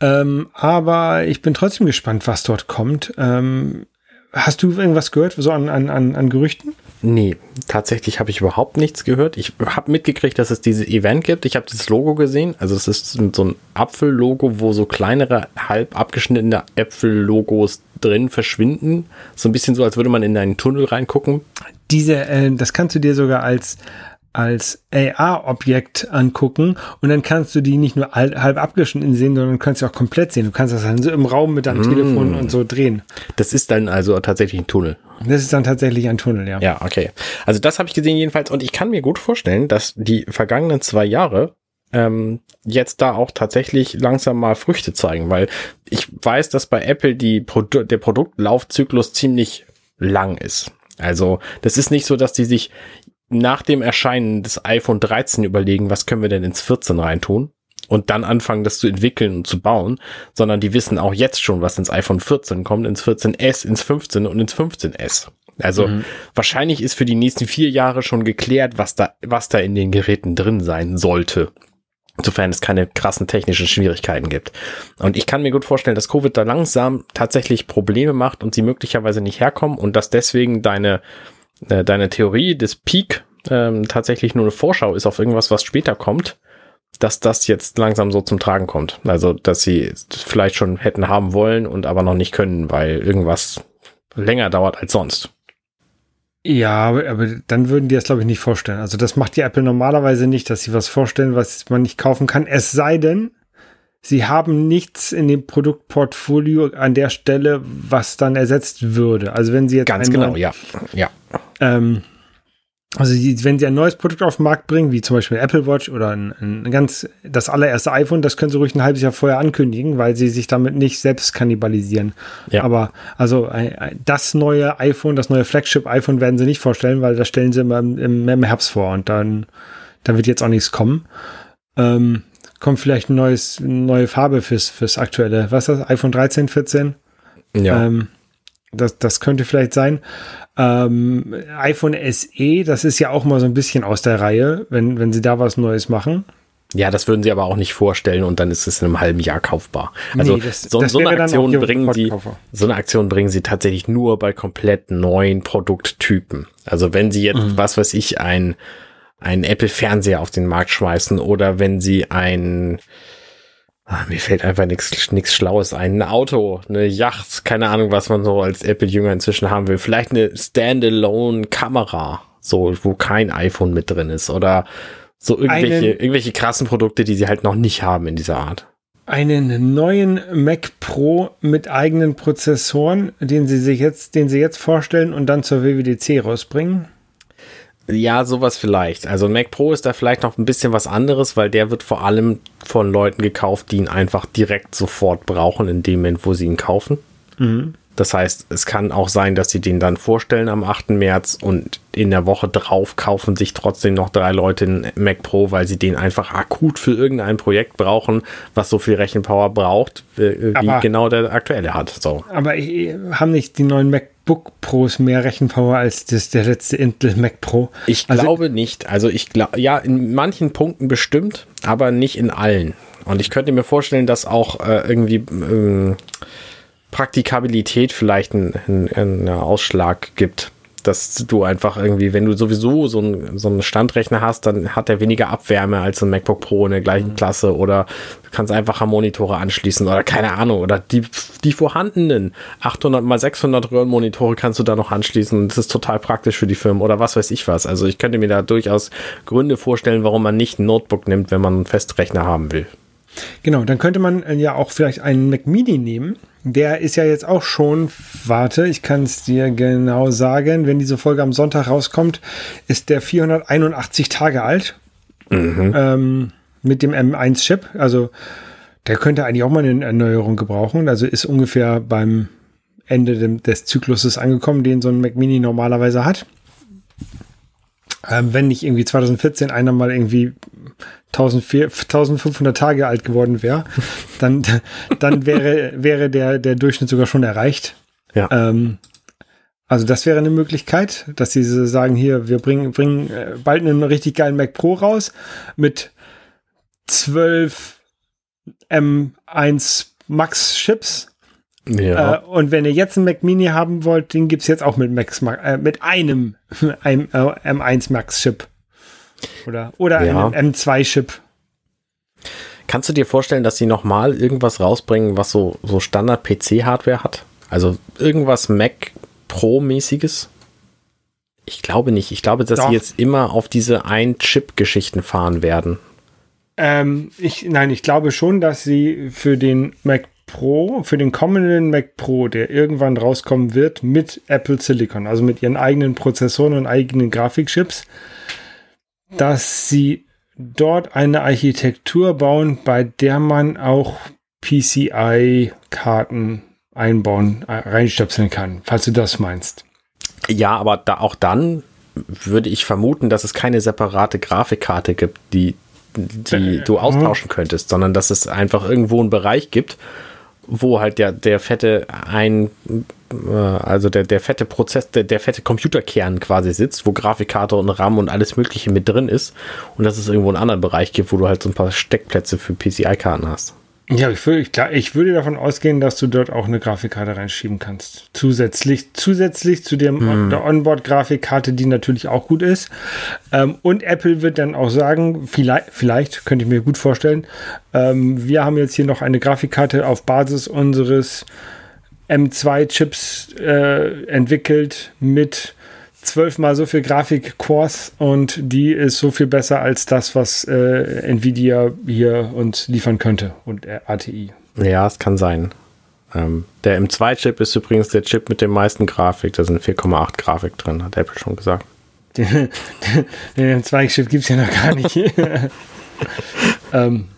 [0.00, 3.12] Ähm, aber ich bin trotzdem gespannt, was dort kommt.
[3.18, 3.86] Ähm,
[4.34, 6.74] hast du irgendwas gehört, so an, an, an, an Gerüchten?
[7.02, 7.36] Nee,
[7.68, 9.36] tatsächlich habe ich überhaupt nichts gehört.
[9.36, 11.44] Ich habe mitgekriegt, dass es dieses Event gibt.
[11.44, 12.54] Ich habe das Logo gesehen.
[12.58, 19.06] Also es ist so ein Apfel-Logo, wo so kleinere, halb abgeschnittene Äpfel-Logos drin verschwinden.
[19.36, 21.42] So ein bisschen so, als würde man in einen Tunnel reingucken.
[21.90, 23.76] Diese, äh, das kannst du dir sogar als
[24.34, 29.78] als AR-Objekt angucken und dann kannst du die nicht nur halb, abgeschnitten sehen, sondern kannst
[29.78, 30.46] sie auch komplett sehen.
[30.46, 31.90] Du kannst das dann so im Raum mit deinem Mm.
[31.90, 33.02] Telefon und so drehen.
[33.36, 34.96] Das ist dann also tatsächlich ein Tunnel.
[35.26, 36.58] Das ist dann tatsächlich ein Tunnel, ja.
[36.58, 37.10] Ja, okay.
[37.46, 40.80] Also das habe ich gesehen jedenfalls und ich kann mir gut vorstellen, dass die vergangenen
[40.80, 41.54] zwei Jahre
[41.92, 45.48] ähm, jetzt da auch tatsächlich langsam mal Früchte zeigen, weil
[45.88, 49.64] ich weiß, dass bei Apple die Produ der Produktlaufzyklus ziemlich
[49.98, 50.72] lang ist.
[50.98, 52.70] Also das ist nicht so, dass die sich
[53.38, 57.50] nach dem Erscheinen des iPhone 13 überlegen, was können wir denn ins 14 reintun
[57.88, 60.00] und dann anfangen, das zu entwickeln und zu bauen,
[60.32, 64.26] sondern die wissen auch jetzt schon, was ins iPhone 14 kommt, ins 14S, ins 15
[64.26, 65.28] und ins 15S.
[65.60, 66.04] Also Mhm.
[66.34, 69.90] wahrscheinlich ist für die nächsten vier Jahre schon geklärt, was da, was da in den
[69.92, 71.52] Geräten drin sein sollte.
[72.16, 74.52] Insofern es keine krassen technischen Schwierigkeiten gibt.
[75.00, 78.62] Und ich kann mir gut vorstellen, dass Covid da langsam tatsächlich Probleme macht und sie
[78.62, 81.02] möglicherweise nicht herkommen und dass deswegen deine,
[81.68, 85.94] äh, deine Theorie des Peak ähm, tatsächlich nur eine Vorschau ist auf irgendwas, was später
[85.94, 86.38] kommt,
[86.98, 89.00] dass das jetzt langsam so zum Tragen kommt.
[89.04, 93.62] Also, dass sie vielleicht schon hätten haben wollen und aber noch nicht können, weil irgendwas
[94.14, 95.30] länger dauert als sonst.
[96.46, 98.78] Ja, aber, aber dann würden die das, glaube ich, nicht vorstellen.
[98.78, 102.26] Also das macht die Apple normalerweise nicht, dass sie was vorstellen, was man nicht kaufen
[102.26, 102.46] kann.
[102.46, 103.30] Es sei denn,
[104.04, 109.32] sie haben nichts in dem Produktportfolio an der Stelle, was dann ersetzt würde.
[109.32, 110.52] Also wenn sie jetzt Ganz einen genau, ja.
[110.92, 111.10] Ja.
[111.60, 112.02] ähm,
[112.96, 115.66] also die, wenn sie ein neues Produkt auf den Markt bringen, wie zum Beispiel Apple
[115.66, 119.10] Watch oder ein, ein ganz das allererste iPhone, das können sie ruhig ein halbes Jahr
[119.10, 122.12] vorher ankündigen, weil sie sich damit nicht selbst kannibalisieren.
[122.50, 122.62] Ja.
[122.62, 123.50] Aber also
[124.04, 127.62] das neue iPhone, das neue Flagship iPhone werden sie nicht vorstellen, weil das stellen sie
[127.62, 129.46] immer im, im, im Herbst vor und dann
[130.04, 131.06] da wird jetzt auch nichts kommen.
[131.76, 132.22] Ähm,
[132.64, 135.46] kommt vielleicht ein neues eine neue Farbe fürs fürs aktuelle.
[135.50, 135.90] Was ist das?
[135.90, 136.94] iPhone 13, 14?
[137.56, 137.84] Ja.
[137.86, 138.08] Ähm,
[138.72, 140.00] das, das könnte vielleicht sein.
[140.56, 144.98] Ähm, iPhone SE, das ist ja auch mal so ein bisschen aus der Reihe, wenn,
[144.98, 146.24] wenn sie da was Neues machen.
[146.76, 149.20] Ja, das würden sie aber auch nicht vorstellen und dann ist es in einem halben
[149.20, 149.92] Jahr kaufbar.
[150.18, 152.10] Also Nee, das- so, das so eine Aktion bringen sie,
[152.52, 156.48] so eine Aktion bringen sie tatsächlich nur bei komplett neuen Produkttypen.
[156.64, 157.56] Also wenn sie jetzt, Mhm.
[157.56, 158.56] was weiß ich, ein,
[159.20, 162.78] ein Apple Fernseher auf den Markt schmeißen oder wenn sie ein,
[163.86, 166.00] Ah, mir fällt einfach nichts nichts Schlaues ein.
[166.00, 169.76] Ein Auto, eine Yacht, keine Ahnung, was man so als Apple-Jünger inzwischen haben will.
[169.76, 174.30] Vielleicht eine Standalone-Kamera, so, wo kein iPhone mit drin ist.
[174.30, 174.64] Oder
[175.18, 178.66] so irgendwelche, einen, irgendwelche krassen Produkte, die sie halt noch nicht haben in dieser Art.
[179.04, 185.12] Einen neuen Mac Pro mit eigenen Prozessoren, den sie sich jetzt, den sie jetzt vorstellen
[185.12, 186.86] und dann zur WWDC rausbringen.
[187.86, 189.06] Ja, sowas vielleicht.
[189.06, 192.02] Also Mac Pro ist da vielleicht noch ein bisschen was anderes, weil der wird vor
[192.02, 196.46] allem von Leuten gekauft, die ihn einfach direkt sofort brauchen, in dem Moment, wo sie
[196.46, 196.98] ihn kaufen.
[197.38, 197.74] Mhm.
[197.96, 200.90] Das heißt, es kann auch sein, dass sie den dann vorstellen am 8.
[200.90, 205.52] März und in der Woche drauf kaufen sich trotzdem noch drei Leute einen Mac Pro,
[205.52, 208.22] weil sie den einfach akut für irgendein Projekt brauchen,
[208.54, 211.90] was so viel Rechenpower braucht, wie aber, genau der aktuelle hat.
[211.90, 212.24] So.
[212.32, 213.90] Aber haben nicht die neuen
[214.26, 217.68] MacBook Pros mehr Rechenpower als das, der letzte Intel Mac Pro?
[217.86, 218.88] Ich also, glaube nicht.
[218.88, 222.72] Also ich glaube, ja, in manchen Punkten bestimmt, aber nicht in allen.
[223.04, 225.94] Und ich könnte mir vorstellen, dass auch äh, irgendwie äh,
[226.90, 230.52] Praktikabilität vielleicht einen, einen Ausschlag gibt.
[230.84, 234.88] Dass du einfach irgendwie, wenn du sowieso so, ein, so einen Standrechner hast, dann hat
[234.88, 237.16] er weniger Abwärme als ein MacBook Pro in der gleichen mhm.
[237.16, 237.86] Klasse oder
[238.22, 241.02] du kannst einfacher Monitore anschließen oder keine Ahnung oder die,
[241.42, 245.48] die vorhandenen 800 mal 600 Röhrenmonitore kannst du da noch anschließen.
[245.48, 247.66] Das ist total praktisch für die Firmen oder was weiß ich was.
[247.66, 248.90] Also ich könnte mir da durchaus
[249.26, 252.66] Gründe vorstellen, warum man nicht ein Notebook nimmt, wenn man einen Festrechner haben will.
[253.42, 257.26] Genau, dann könnte man ja auch vielleicht einen Mac Mini nehmen der ist ja jetzt
[257.26, 257.90] auch schon,
[258.24, 262.20] warte, ich kann es dir genau sagen, wenn diese Folge am Sonntag rauskommt,
[262.68, 264.78] ist der 481 Tage alt.
[265.30, 265.72] Mhm.
[265.74, 267.68] Ähm, mit dem M1-Chip.
[267.74, 268.10] Also
[268.86, 270.88] der könnte eigentlich auch mal eine Erneuerung gebrauchen.
[270.88, 272.28] Also ist ungefähr beim
[272.86, 276.26] Ende des Zykluses angekommen, den so ein Mac Mini normalerweise hat.
[278.08, 280.32] Ähm, wenn nicht irgendwie 2014 einer mal irgendwie
[281.12, 283.64] 1500 Tage alt geworden wäre,
[284.18, 284.42] dann,
[284.98, 287.76] dann wäre, wäre der, der Durchschnitt sogar schon erreicht.
[288.14, 288.28] Ja.
[288.30, 288.78] Ähm,
[289.66, 293.82] also das wäre eine Möglichkeit, dass sie sagen, hier, wir bringen, bringen äh, bald einen
[293.82, 295.12] richtig geilen Mac Pro raus
[295.56, 295.90] mit
[296.86, 297.80] 12
[298.70, 301.13] M1 Max Chips.
[301.68, 302.16] Ja.
[302.16, 304.76] Äh, und wenn ihr jetzt einen Mac Mini haben wollt, den gibt es jetzt auch
[304.76, 306.36] mit, Max, äh, mit einem,
[306.82, 308.46] einem äh, M1 Max Chip.
[309.46, 310.26] Oder, oder ja.
[310.26, 311.20] einem M2-Chip.
[312.66, 317.24] Kannst du dir vorstellen, dass sie nochmal irgendwas rausbringen, was so, so Standard-PC-Hardware hat?
[317.48, 318.92] Also irgendwas Mac
[319.28, 320.28] Pro-mäßiges?
[321.46, 322.10] Ich glaube nicht.
[322.10, 322.68] Ich glaube, dass Doch.
[322.68, 325.78] sie jetzt immer auf diese Ein-Chip-Geschichten fahren werden.
[326.56, 331.70] Ähm, ich, nein, ich glaube schon, dass sie für den Mac Pro, für den kommenden
[331.70, 336.66] Mac Pro, der irgendwann rauskommen wird, mit Apple Silicon, also mit ihren eigenen Prozessoren und
[336.66, 337.84] eigenen Grafikchips,
[339.16, 344.00] dass sie dort eine Architektur bauen, bei der man auch
[344.40, 345.62] PCI-Karten
[346.74, 349.64] einbauen, äh, reinstöpseln kann, falls du das meinst.
[350.28, 351.62] Ja, aber da auch dann
[351.94, 355.54] würde ich vermuten, dass es keine separate Grafikkarte gibt, die,
[355.94, 359.78] die äh, du austauschen könntest, sondern dass es einfach irgendwo einen Bereich gibt,
[360.46, 362.50] wo halt der, der fette ein,
[363.10, 367.68] äh, also der, der fette Prozess, der, der fette Computerkern quasi sitzt, wo Grafikkarte und
[367.70, 369.34] RAM und alles Mögliche mit drin ist
[369.76, 372.38] und dass es irgendwo einen anderen Bereich gibt, wo du halt so ein paar Steckplätze
[372.38, 373.54] für PCI-Karten hast.
[373.90, 377.58] Ja, ich würde, klar, ich würde davon ausgehen, dass du dort auch eine Grafikkarte reinschieben
[377.58, 378.08] kannst.
[378.14, 380.30] Zusätzlich, zusätzlich zu dem, hm.
[380.30, 382.70] der Onboard-Grafikkarte, die natürlich auch gut ist.
[383.30, 387.26] Ähm, und Apple wird dann auch sagen, vielleicht, vielleicht könnte ich mir gut vorstellen,
[387.74, 391.26] ähm, wir haben jetzt hier noch eine Grafikkarte auf Basis unseres
[392.08, 395.54] M2-Chips äh, entwickelt mit
[396.04, 401.72] zwölfmal so viel Grafik-Cores und die ist so viel besser als das, was äh, Nvidia
[401.86, 404.32] hier uns liefern könnte und ATI.
[404.56, 405.52] Ja, es kann sein.
[406.14, 409.32] Ähm, der M2-Chip ist übrigens der Chip mit dem meisten Grafik.
[409.32, 411.66] Da sind 4,8 Grafik drin, hat Apple schon gesagt.
[412.16, 412.48] Den,
[413.36, 414.96] den M2-Chip gibt es ja noch gar nicht.
[416.72, 417.08] ähm,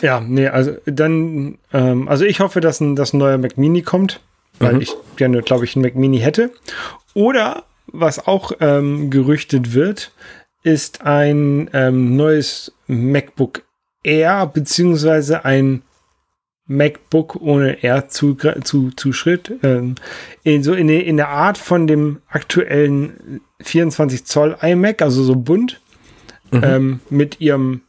[0.00, 3.82] ja, nee, also dann, ähm, also ich hoffe, dass ein, dass ein neuer Mac Mini
[3.82, 4.20] kommt,
[4.58, 4.80] weil mhm.
[4.80, 6.50] ich gerne, glaube ich, einen Mac Mini hätte.
[7.14, 10.12] Oder was auch ähm, gerüchtet wird,
[10.62, 13.62] ist ein ähm, neues MacBook
[14.04, 15.82] Air beziehungsweise ein
[16.66, 18.36] MacBook ohne R zu.
[19.62, 19.94] Ähm,
[20.42, 25.80] in, so in, in der Art von dem aktuellen 24 Zoll iMac, also so bunt,
[26.50, 26.62] mhm.
[26.64, 27.82] ähm, mit ihrem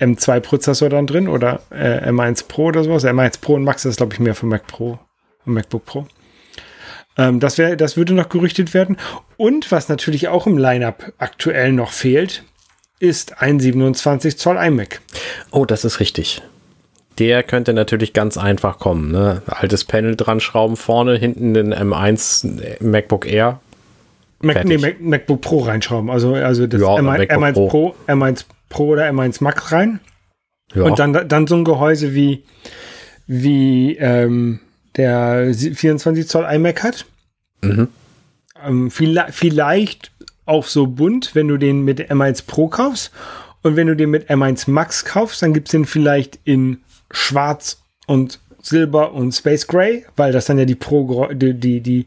[0.00, 3.04] M2-Prozessor dann drin oder äh, M1 Pro oder sowas.
[3.04, 4.98] M1 Pro und Max ist, glaube ich, mehr für Mac Pro,
[5.44, 6.06] MacBook Pro.
[7.18, 8.96] Ähm, das, wär, das würde noch gerüchtet werden.
[9.36, 12.44] Und was natürlich auch im Lineup aktuell noch fehlt,
[12.98, 15.00] ist ein 27 Zoll iMac.
[15.50, 16.42] Oh, das ist richtig.
[17.18, 19.10] Der könnte natürlich ganz einfach kommen.
[19.10, 19.42] Ne?
[19.46, 23.60] Altes Panel dran schrauben, vorne, hinten den M1 MacBook Air.
[24.42, 26.10] Mac, nee, Mac, MacBook Pro reinschrauben.
[26.10, 27.68] Also, also das ja, M1, M1 Pro.
[27.68, 27.94] Pro.
[28.06, 30.00] M1 Pro oder M1 Max rein.
[30.74, 30.82] Ja.
[30.82, 32.44] Und dann, dann so ein Gehäuse wie,
[33.26, 34.60] wie ähm,
[34.96, 37.06] der 24 Zoll iMac hat.
[37.62, 37.88] Mhm.
[38.64, 40.10] Ähm, vielleicht, vielleicht
[40.46, 43.10] auch so bunt, wenn du den mit M1 Pro kaufst.
[43.62, 46.78] Und wenn du den mit M1 Max kaufst, dann gibt es den vielleicht in
[47.10, 52.06] Schwarz und Silber und Space Gray, weil das dann ja die Pro, die, die, die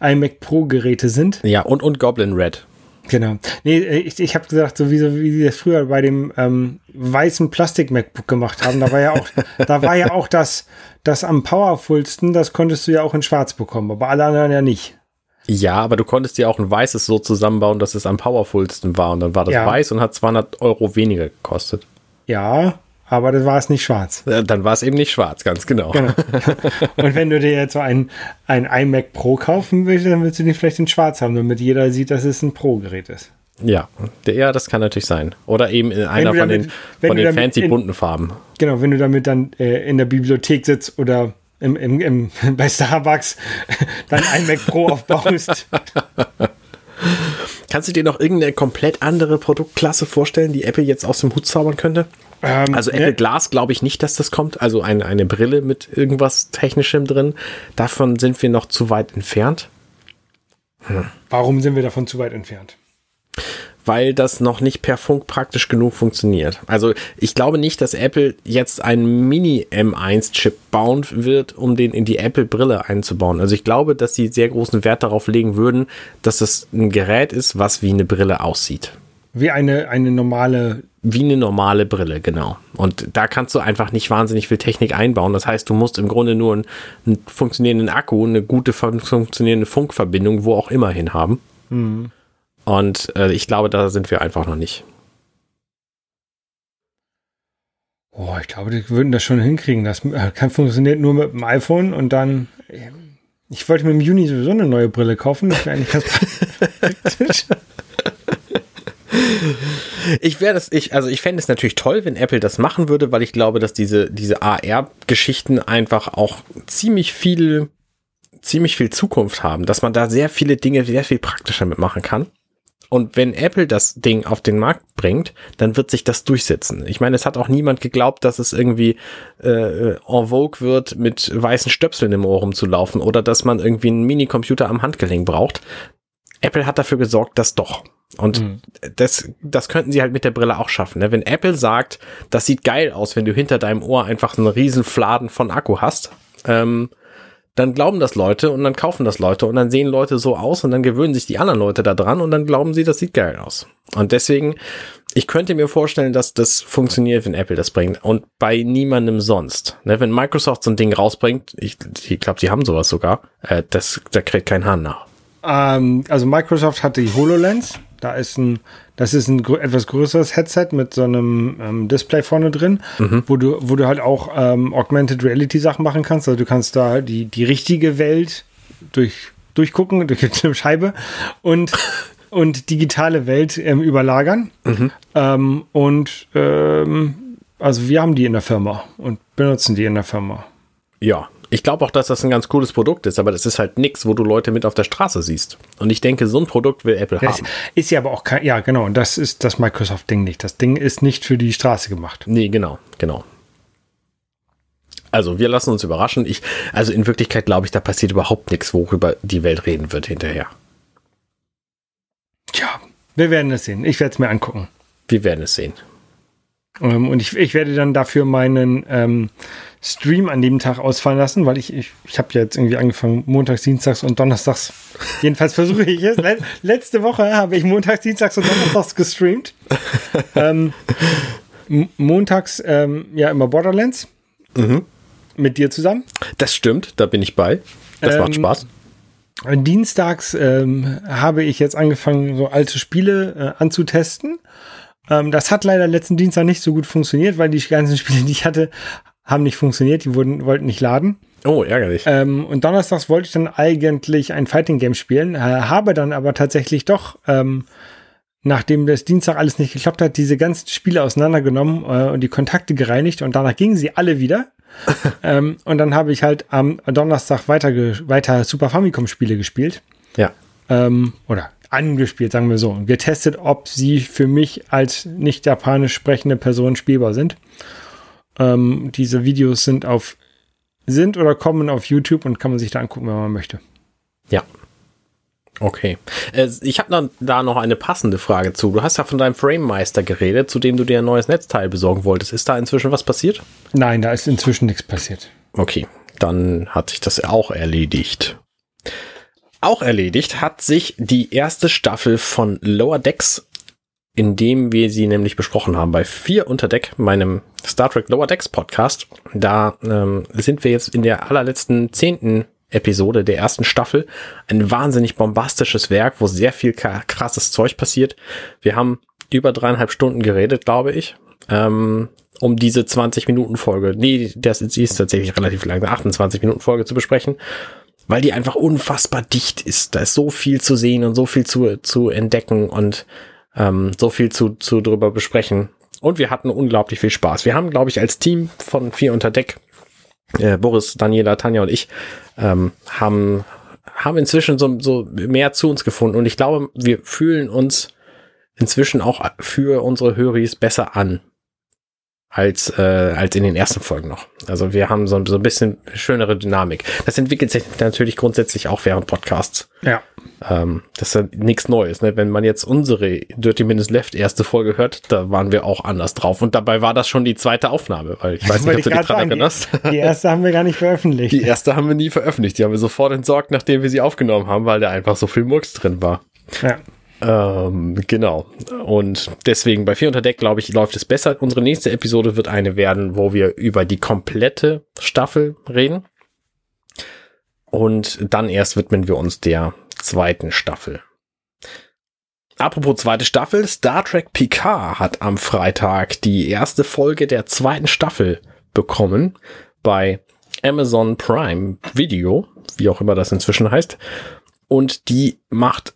[0.00, 1.40] iMac Pro Geräte sind.
[1.42, 2.64] Ja, und, und Goblin Red.
[3.10, 3.38] Genau.
[3.64, 6.78] Nee, ich, ich habe gesagt, so wie, so wie sie das früher bei dem ähm,
[6.94, 9.28] weißen Plastik-MacBook gemacht haben, da war ja auch,
[9.66, 10.66] da war ja auch das,
[11.02, 14.62] das am powerfulsten, das konntest du ja auch in schwarz bekommen, aber alle anderen ja
[14.62, 14.96] nicht.
[15.46, 19.10] Ja, aber du konntest dir auch ein weißes so zusammenbauen, dass es am powerfulsten war
[19.10, 19.66] und dann war das ja.
[19.66, 21.84] weiß und hat 200 Euro weniger gekostet.
[22.28, 22.78] Ja,
[23.10, 24.22] aber das war es nicht schwarz.
[24.24, 25.90] Dann war es eben nicht schwarz, ganz genau.
[25.90, 26.12] genau.
[26.96, 28.08] Und wenn du dir jetzt so ein,
[28.46, 31.90] ein iMac Pro kaufen willst, dann willst du den vielleicht in schwarz haben, damit jeder
[31.90, 33.32] sieht, dass es ein Pro-Gerät ist.
[33.62, 33.88] Ja,
[34.26, 35.34] ja, das kann natürlich sein.
[35.46, 36.70] Oder eben in einer von den,
[37.00, 38.32] von den fancy in, bunten Farben.
[38.58, 42.68] Genau, wenn du damit dann äh, in der Bibliothek sitzt oder im, im, im, bei
[42.68, 43.36] Starbucks
[44.08, 45.66] dein iMac Pro aufbaust.
[47.70, 51.46] Kannst du dir noch irgendeine komplett andere Produktklasse vorstellen, die Apple jetzt aus dem Hut
[51.46, 52.06] zaubern könnte?
[52.42, 53.14] Ähm, also Apple ne?
[53.14, 54.62] Glass glaube ich nicht, dass das kommt.
[54.62, 57.34] Also eine, eine Brille mit irgendwas Technischem drin.
[57.76, 59.68] Davon sind wir noch zu weit entfernt.
[60.86, 61.06] Hm.
[61.28, 62.76] Warum sind wir davon zu weit entfernt?
[63.84, 66.60] weil das noch nicht per Funk praktisch genug funktioniert.
[66.66, 72.18] Also ich glaube nicht, dass Apple jetzt einen Mini-M1-Chip bauen wird, um den in die
[72.18, 73.40] Apple-Brille einzubauen.
[73.40, 75.86] Also ich glaube, dass sie sehr großen Wert darauf legen würden,
[76.22, 78.92] dass das ein Gerät ist, was wie eine Brille aussieht.
[79.32, 80.82] Wie eine, eine normale.
[81.02, 82.58] Wie eine normale Brille, genau.
[82.76, 85.32] Und da kannst du einfach nicht wahnsinnig viel Technik einbauen.
[85.32, 86.66] Das heißt, du musst im Grunde nur einen,
[87.06, 91.40] einen funktionierenden Akku, eine gute funktionierende Funkverbindung, wo auch immer hin haben.
[91.70, 92.10] Mhm.
[92.64, 94.84] Und äh, ich glaube, da sind wir einfach noch nicht.
[98.12, 99.84] Oh, ich glaube, die würden das schon hinkriegen.
[99.84, 102.48] Das äh, kann funktioniert nur mit dem iPhone und dann.
[103.48, 105.48] Ich wollte mir im Juni sowieso eine neue Brille kaufen.
[105.48, 106.04] Das wäre eigentlich ganz
[106.80, 107.46] praktisch.
[110.20, 113.12] Ich wäre das, ich, also ich fände es natürlich toll, wenn Apple das machen würde,
[113.12, 117.68] weil ich glaube, dass diese, diese AR-Geschichten einfach auch ziemlich viel,
[118.40, 122.26] ziemlich viel Zukunft haben, dass man da sehr viele Dinge sehr viel praktischer mitmachen kann.
[122.90, 126.84] Und wenn Apple das Ding auf den Markt bringt, dann wird sich das durchsetzen.
[126.86, 128.96] Ich meine, es hat auch niemand geglaubt, dass es irgendwie
[129.40, 134.02] äh, en vogue wird, mit weißen Stöpseln im Ohr rumzulaufen oder dass man irgendwie einen
[134.02, 135.60] Minicomputer am Handgelenk braucht.
[136.40, 137.84] Apple hat dafür gesorgt, dass doch.
[138.18, 138.60] Und mhm.
[138.96, 140.98] das, das könnten sie halt mit der Brille auch schaffen.
[140.98, 141.12] Ne?
[141.12, 144.84] Wenn Apple sagt, das sieht geil aus, wenn du hinter deinem Ohr einfach einen riesen
[144.84, 146.10] Fladen von Akku hast,
[146.44, 146.90] ähm,
[147.54, 150.64] dann glauben das Leute und dann kaufen das Leute und dann sehen Leute so aus
[150.64, 153.12] und dann gewöhnen sich die anderen Leute da dran und dann glauben sie, das sieht
[153.12, 153.66] geil aus.
[153.94, 154.54] Und deswegen,
[155.14, 159.76] ich könnte mir vorstellen, dass das funktioniert, wenn Apple das bringt und bei niemandem sonst.
[159.84, 161.76] Ne, wenn Microsoft so ein Ding rausbringt, ich,
[162.08, 165.06] ich glaube, sie haben sowas sogar, äh, das, da kriegt kein Hahn nach.
[165.42, 168.60] Ähm, also Microsoft hat die HoloLens, da ist ein
[169.00, 173.22] das ist ein etwas größeres Headset mit so einem ähm, Display vorne drin, mhm.
[173.26, 176.28] wo, du, wo du halt auch ähm, Augmented Reality Sachen machen kannst.
[176.28, 178.44] Also du kannst da die, die richtige Welt
[178.92, 180.92] durch, durchgucken, durch eine Scheibe
[181.40, 181.72] und,
[182.28, 184.50] und digitale Welt ähm, überlagern.
[184.64, 184.90] Mhm.
[185.14, 187.14] Ähm, und ähm,
[187.58, 190.44] also wir haben die in der Firma und benutzen die in der Firma.
[191.00, 193.76] Ja, ich glaube auch, dass das ein ganz cooles Produkt ist, aber das ist halt
[193.76, 195.58] nichts, wo du Leute mit auf der Straße siehst.
[195.78, 197.46] Und ich denke, so ein Produkt will Apple das haben.
[197.74, 200.44] Ist ja aber auch kein, ja genau, und das ist das Microsoft-Ding nicht.
[200.44, 202.24] Das Ding ist nicht für die Straße gemacht.
[202.26, 203.24] Nee, genau, genau.
[205.10, 206.24] Also wir lassen uns überraschen.
[206.24, 206.40] Ich,
[206.72, 210.46] also in Wirklichkeit glaube ich, da passiert überhaupt nichts, worüber die Welt reden wird hinterher.
[212.52, 212.80] Tja,
[213.16, 213.84] wir werden es sehen.
[213.84, 214.68] Ich werde es mir angucken.
[215.08, 215.72] Wir werden es sehen.
[216.80, 219.30] Ähm, und ich, ich werde dann dafür meinen ähm,
[219.82, 223.22] Stream an dem Tag ausfallen lassen, weil ich, ich, ich habe ja jetzt irgendwie angefangen,
[223.26, 224.72] montags, dienstags und donnerstags.
[225.22, 226.16] Jedenfalls versuche ich es.
[226.62, 229.54] letzte Woche habe ich montags, dienstags und donnerstags gestreamt.
[230.34, 230.72] ähm,
[231.96, 234.08] montags ähm, ja immer Borderlands.
[234.56, 234.84] Mhm.
[235.36, 236.04] Mit dir zusammen.
[236.36, 237.60] Das stimmt, da bin ich bei.
[238.00, 238.66] Das macht ähm, Spaß.
[239.54, 244.38] Dienstags ähm, habe ich jetzt angefangen, so alte Spiele äh, anzutesten.
[245.10, 248.32] Ähm, das hat leider letzten Dienstag nicht so gut funktioniert, weil die ganzen Spiele, die
[248.32, 248.70] ich hatte,
[249.24, 251.18] haben nicht funktioniert, die wurden, wollten nicht laden.
[251.44, 252.04] Oh, ärgerlich.
[252.06, 256.34] Ähm, und donnerstags wollte ich dann eigentlich ein Fighting Game spielen, äh, habe dann aber
[256.34, 257.64] tatsächlich doch ähm,
[258.42, 262.74] nachdem das Dienstag alles nicht geklappt hat, diese ganzen Spiele auseinandergenommen äh, und die Kontakte
[262.74, 264.48] gereinigt und danach gingen sie alle wieder.
[265.22, 267.72] ähm, und dann habe ich halt am Donnerstag weiter,
[268.08, 269.82] weiter Super Famicom Spiele gespielt.
[270.16, 270.32] Ja.
[270.68, 275.94] Ähm, oder angespielt, sagen wir so, und getestet, ob sie für mich als nicht japanisch
[275.94, 277.36] sprechende Person spielbar sind.
[278.38, 280.16] Ähm, diese Videos sind auf
[280.86, 283.60] sind oder kommen auf YouTube und kann man sich da angucken, wenn man möchte.
[284.28, 284.42] Ja.
[285.60, 285.98] Okay.
[286.32, 288.72] Äh, ich habe da noch eine passende Frage zu.
[288.72, 292.04] Du hast ja von deinem Frame-Meister geredet, zu dem du dir ein neues Netzteil besorgen
[292.04, 292.32] wolltest.
[292.32, 293.42] Ist da inzwischen was passiert?
[293.72, 295.30] Nein, da ist inzwischen nichts passiert.
[295.52, 295.86] Okay,
[296.18, 298.39] dann hat sich das auch erledigt.
[299.60, 303.46] Auch erledigt hat sich die erste Staffel von Lower Decks,
[304.16, 308.48] indem wir sie nämlich besprochen haben bei vier unter Deck, meinem Star Trek Lower Decks
[308.48, 309.06] Podcast.
[309.34, 314.06] Da ähm, sind wir jetzt in der allerletzten zehnten Episode der ersten Staffel.
[314.46, 318.16] Ein wahnsinnig bombastisches Werk, wo sehr viel krasses Zeug passiert.
[318.62, 321.16] Wir haben über dreieinhalb Stunden geredet, glaube ich,
[321.50, 322.08] ähm,
[322.40, 326.94] um diese 20 Minuten Folge, nee, das ist tatsächlich relativ lang, 28 Minuten Folge zu
[326.94, 327.36] besprechen
[328.10, 329.94] weil die einfach unfassbar dicht ist.
[329.94, 333.06] Da ist so viel zu sehen und so viel zu, zu entdecken und
[333.54, 335.68] ähm, so viel zu, zu drüber besprechen.
[336.00, 337.44] Und wir hatten unglaublich viel Spaß.
[337.44, 339.58] Wir haben, glaube ich, als Team von Vier unter Deck,
[340.38, 341.88] äh, Boris, Daniela, Tanja und ich,
[342.36, 343.44] ähm, haben,
[343.94, 346.16] haben inzwischen so, so mehr zu uns gefunden.
[346.16, 347.88] Und ich glaube, wir fühlen uns
[348.56, 351.20] inzwischen auch für unsere Höris besser an
[352.30, 354.28] als, äh, als in den ersten Folgen noch.
[354.46, 356.84] Also wir haben so, so ein bisschen schönere Dynamik.
[357.04, 359.68] Das entwickelt sich natürlich grundsätzlich auch während Podcasts.
[359.82, 360.00] Ja.
[360.48, 362.02] Ähm, das ist ja nichts Neues.
[362.02, 362.16] Ne?
[362.16, 366.14] Wenn man jetzt unsere Dirty Minutes Left erste Folge hört, da waren wir auch anders
[366.14, 366.40] drauf.
[366.40, 369.06] Und dabei war das schon die zweite Aufnahme, weil ich weiß nicht, ob du dich
[369.06, 369.68] dran erinnerst.
[369.84, 371.32] Die, die erste haben wir gar nicht veröffentlicht.
[371.32, 372.58] Die erste haben wir nie veröffentlicht.
[372.58, 375.44] Die haben wir sofort entsorgt, nachdem wir sie aufgenommen haben, weil da einfach so viel
[375.44, 376.20] Murks drin war.
[376.62, 376.78] Ja.
[377.22, 378.46] Ähm, genau.
[378.84, 381.36] Und deswegen bei 4 unter Deck, glaube ich, läuft es besser.
[381.40, 386.06] Unsere nächste Episode wird eine werden, wo wir über die komplette Staffel reden.
[387.66, 391.02] Und dann erst widmen wir uns der zweiten Staffel.
[392.58, 398.42] Apropos zweite Staffel, Star Trek Picard hat am Freitag die erste Folge der zweiten Staffel
[398.74, 399.38] bekommen
[399.82, 400.20] bei
[400.62, 403.96] Amazon Prime Video, wie auch immer das inzwischen heißt.
[404.68, 405.94] Und die macht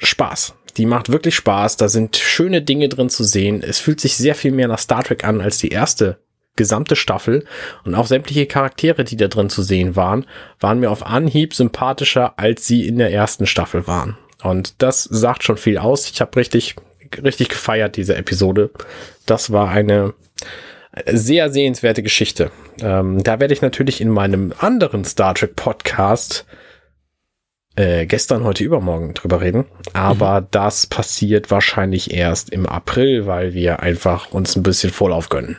[0.00, 0.54] Spaß.
[0.76, 1.76] Die macht wirklich Spaß.
[1.76, 3.62] Da sind schöne Dinge drin zu sehen.
[3.62, 6.18] Es fühlt sich sehr viel mehr nach Star Trek an als die erste
[6.56, 7.44] gesamte Staffel.
[7.84, 10.26] Und auch sämtliche Charaktere, die da drin zu sehen waren,
[10.60, 14.16] waren mir auf Anhieb sympathischer, als sie in der ersten Staffel waren.
[14.42, 16.10] Und das sagt schon viel aus.
[16.10, 16.76] Ich habe richtig,
[17.22, 18.70] richtig gefeiert, diese Episode.
[19.26, 20.14] Das war eine
[21.06, 22.50] sehr sehenswerte Geschichte.
[22.80, 26.44] Ähm, da werde ich natürlich in meinem anderen Star Trek Podcast
[27.76, 29.64] äh, gestern, heute, übermorgen drüber reden.
[29.92, 30.46] Aber mhm.
[30.50, 35.56] das passiert wahrscheinlich erst im April, weil wir einfach uns ein bisschen Vorlauf gönnen.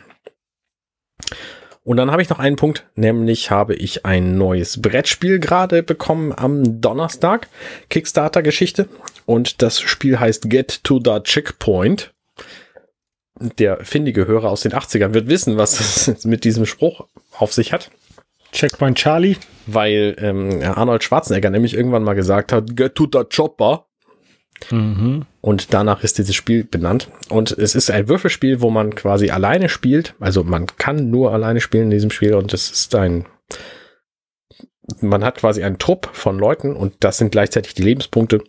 [1.84, 6.32] Und dann habe ich noch einen Punkt, nämlich habe ich ein neues Brettspiel gerade bekommen
[6.34, 7.48] am Donnerstag,
[7.90, 8.88] Kickstarter-Geschichte.
[9.26, 12.14] Und das Spiel heißt Get to the Checkpoint.
[13.58, 17.72] Der findige Hörer aus den 80ern wird wissen, was es mit diesem Spruch auf sich
[17.72, 17.90] hat.
[18.52, 19.36] Checkpoint Charlie.
[19.66, 23.86] Weil ähm, Arnold Schwarzenegger nämlich irgendwann mal gesagt hat, get to the chopper.
[24.70, 25.24] Mhm.
[25.40, 27.10] Und danach ist dieses Spiel benannt.
[27.28, 30.14] Und es ist ein Würfelspiel, wo man quasi alleine spielt.
[30.20, 33.26] Also man kann nur alleine spielen in diesem Spiel und es ist ein,
[35.00, 38.42] man hat quasi einen Trupp von Leuten und das sind gleichzeitig die Lebenspunkte.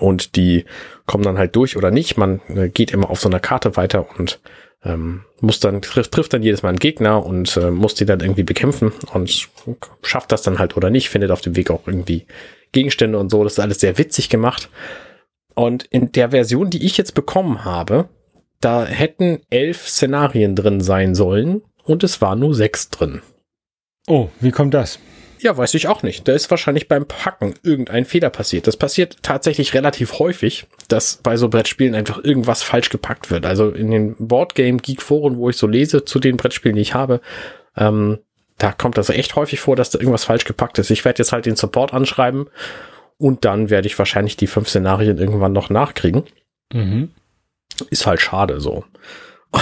[0.00, 0.64] Und die
[1.06, 2.16] kommen dann halt durch oder nicht.
[2.16, 4.40] Man äh, geht immer auf so einer Karte weiter und
[4.86, 8.20] ähm, muss dann, trifft, trifft dann jedes Mal einen Gegner und äh, muss die dann
[8.20, 9.48] irgendwie bekämpfen und
[10.02, 12.26] schafft das dann halt oder nicht, findet auf dem Weg auch irgendwie
[12.72, 13.42] Gegenstände und so.
[13.44, 14.70] Das ist alles sehr witzig gemacht.
[15.54, 18.08] Und in der Version, die ich jetzt bekommen habe,
[18.60, 23.22] da hätten elf Szenarien drin sein sollen und es war nur sechs drin.
[24.06, 24.98] Oh, wie kommt das?
[25.40, 26.26] Ja, weiß ich auch nicht.
[26.26, 28.66] Da ist wahrscheinlich beim Packen irgendein Fehler passiert.
[28.66, 33.44] Das passiert tatsächlich relativ häufig, dass bei so Brettspielen einfach irgendwas falsch gepackt wird.
[33.44, 36.94] Also in den Boardgame Geek Foren, wo ich so lese zu den Brettspielen, die ich
[36.94, 37.20] habe,
[37.76, 38.18] ähm,
[38.58, 40.90] da kommt das echt häufig vor, dass da irgendwas falsch gepackt ist.
[40.90, 42.48] Ich werde jetzt halt den Support anschreiben
[43.18, 46.24] und dann werde ich wahrscheinlich die fünf Szenarien irgendwann noch nachkriegen.
[46.72, 47.10] Mhm.
[47.90, 48.84] Ist halt schade so.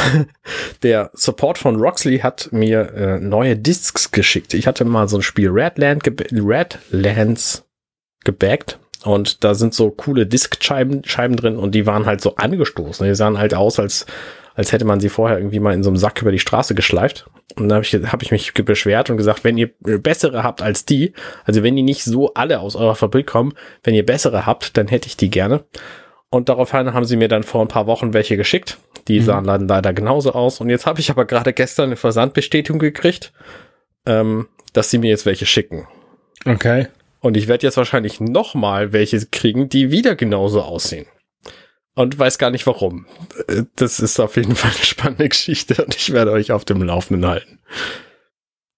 [0.82, 4.54] der Support von Roxley hat mir äh, neue Discs geschickt.
[4.54, 7.64] Ich hatte mal so ein Spiel Redland ge Redlands
[8.24, 13.06] gebackt und da sind so coole Diskscheiben Scheiben drin und die waren halt so angestoßen.
[13.06, 14.06] Die sahen halt aus, als,
[14.54, 17.26] als hätte man sie vorher irgendwie mal in so einem Sack über die Straße geschleift.
[17.56, 20.86] Und da habe ich, hab ich mich beschwert und gesagt, wenn ihr bessere habt als
[20.86, 21.12] die,
[21.44, 24.88] also wenn die nicht so alle aus eurer Fabrik kommen, wenn ihr bessere habt, dann
[24.88, 25.64] hätte ich die gerne.
[26.30, 28.78] Und daraufhin haben sie mir dann vor ein paar Wochen welche geschickt.
[29.08, 29.24] Die mhm.
[29.24, 30.60] sahen dann leider genauso aus.
[30.60, 33.32] Und jetzt habe ich aber gerade gestern eine Versandbestätigung gekriegt,
[34.06, 35.86] ähm, dass sie mir jetzt welche schicken.
[36.44, 36.88] Okay.
[37.20, 41.06] Und ich werde jetzt wahrscheinlich noch mal welche kriegen, die wieder genauso aussehen.
[41.94, 43.06] Und weiß gar nicht warum.
[43.48, 46.82] Äh, das ist auf jeden Fall eine spannende Geschichte und ich werde euch auf dem
[46.82, 47.60] Laufenden halten.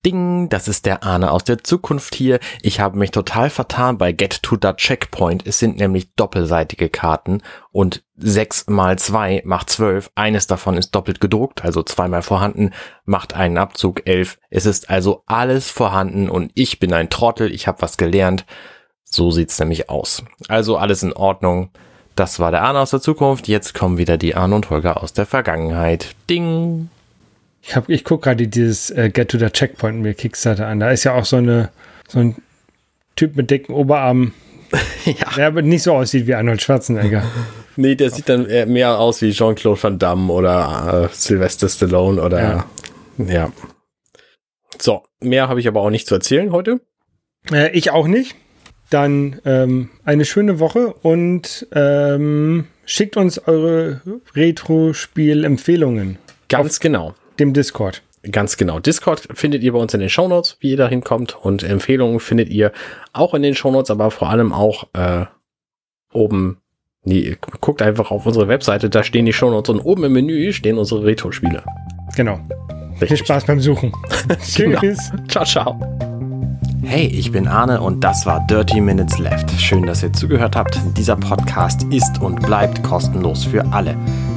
[0.07, 2.39] Ding, das ist der Ahne aus der Zukunft hier.
[2.63, 5.45] Ich habe mich total vertan bei Get to the Checkpoint.
[5.45, 7.43] Es sind nämlich doppelseitige Karten
[7.73, 10.13] und 6 mal 2 macht 12.
[10.15, 12.71] Eines davon ist doppelt gedruckt, also zweimal vorhanden,
[13.05, 14.39] macht einen Abzug 11.
[14.49, 18.47] Es ist also alles vorhanden und ich bin ein Trottel, ich habe was gelernt.
[19.03, 20.23] So sieht's nämlich aus.
[20.47, 21.71] Also alles in Ordnung.
[22.15, 23.49] Das war der Arne aus der Zukunft.
[23.49, 26.15] Jetzt kommen wieder die Arne und Holger aus der Vergangenheit.
[26.31, 26.91] Ding.
[27.69, 30.79] Ich, hab, ich gucke gerade dieses äh, Get to the Checkpoint mir Kickstarter an.
[30.79, 31.71] Da ist ja auch so, eine,
[32.07, 32.37] so ein
[33.17, 34.35] Typ mit dicken Oberarmen,
[35.05, 35.15] ja.
[35.37, 37.25] der aber nicht so aussieht wie Arnold Schwarzenegger.
[37.77, 42.41] nee, der sieht dann mehr aus wie Jean-Claude Van Damme oder äh, Sylvester Stallone oder
[43.19, 43.27] ja.
[43.27, 43.53] ja.
[44.79, 46.81] So, mehr habe ich aber auch nicht zu erzählen heute.
[47.51, 48.37] Äh, ich auch nicht.
[48.91, 54.03] Dann ähm, eine schöne Woche und ähm, schickt uns eure
[54.37, 56.19] Retro-Spiel-Empfehlungen.
[56.49, 58.03] Ganz genau dem Discord.
[58.31, 58.81] Ganz genau.
[58.81, 61.37] Discord findet ihr bei uns in den Shownotes, wie ihr da hinkommt.
[61.41, 62.73] Und Empfehlungen findet ihr
[63.13, 65.27] auch in den Shownotes, aber vor allem auch äh,
[66.13, 66.59] oben.
[67.05, 70.77] Nee, guckt einfach auf unsere Webseite, da stehen die Shownotes und oben im Menü stehen
[70.77, 71.63] unsere Retro-Spiele.
[72.17, 72.41] Genau.
[73.01, 73.09] Richtig.
[73.09, 73.93] Viel Spaß beim Suchen.
[74.57, 74.81] genau.
[74.81, 75.13] Tschüss.
[75.29, 75.79] Ciao, ciao.
[76.83, 79.51] Hey, ich bin Arne und das war Dirty Minutes Left.
[79.61, 80.81] Schön, dass ihr zugehört habt.
[80.97, 83.97] Dieser Podcast ist und bleibt kostenlos für alle.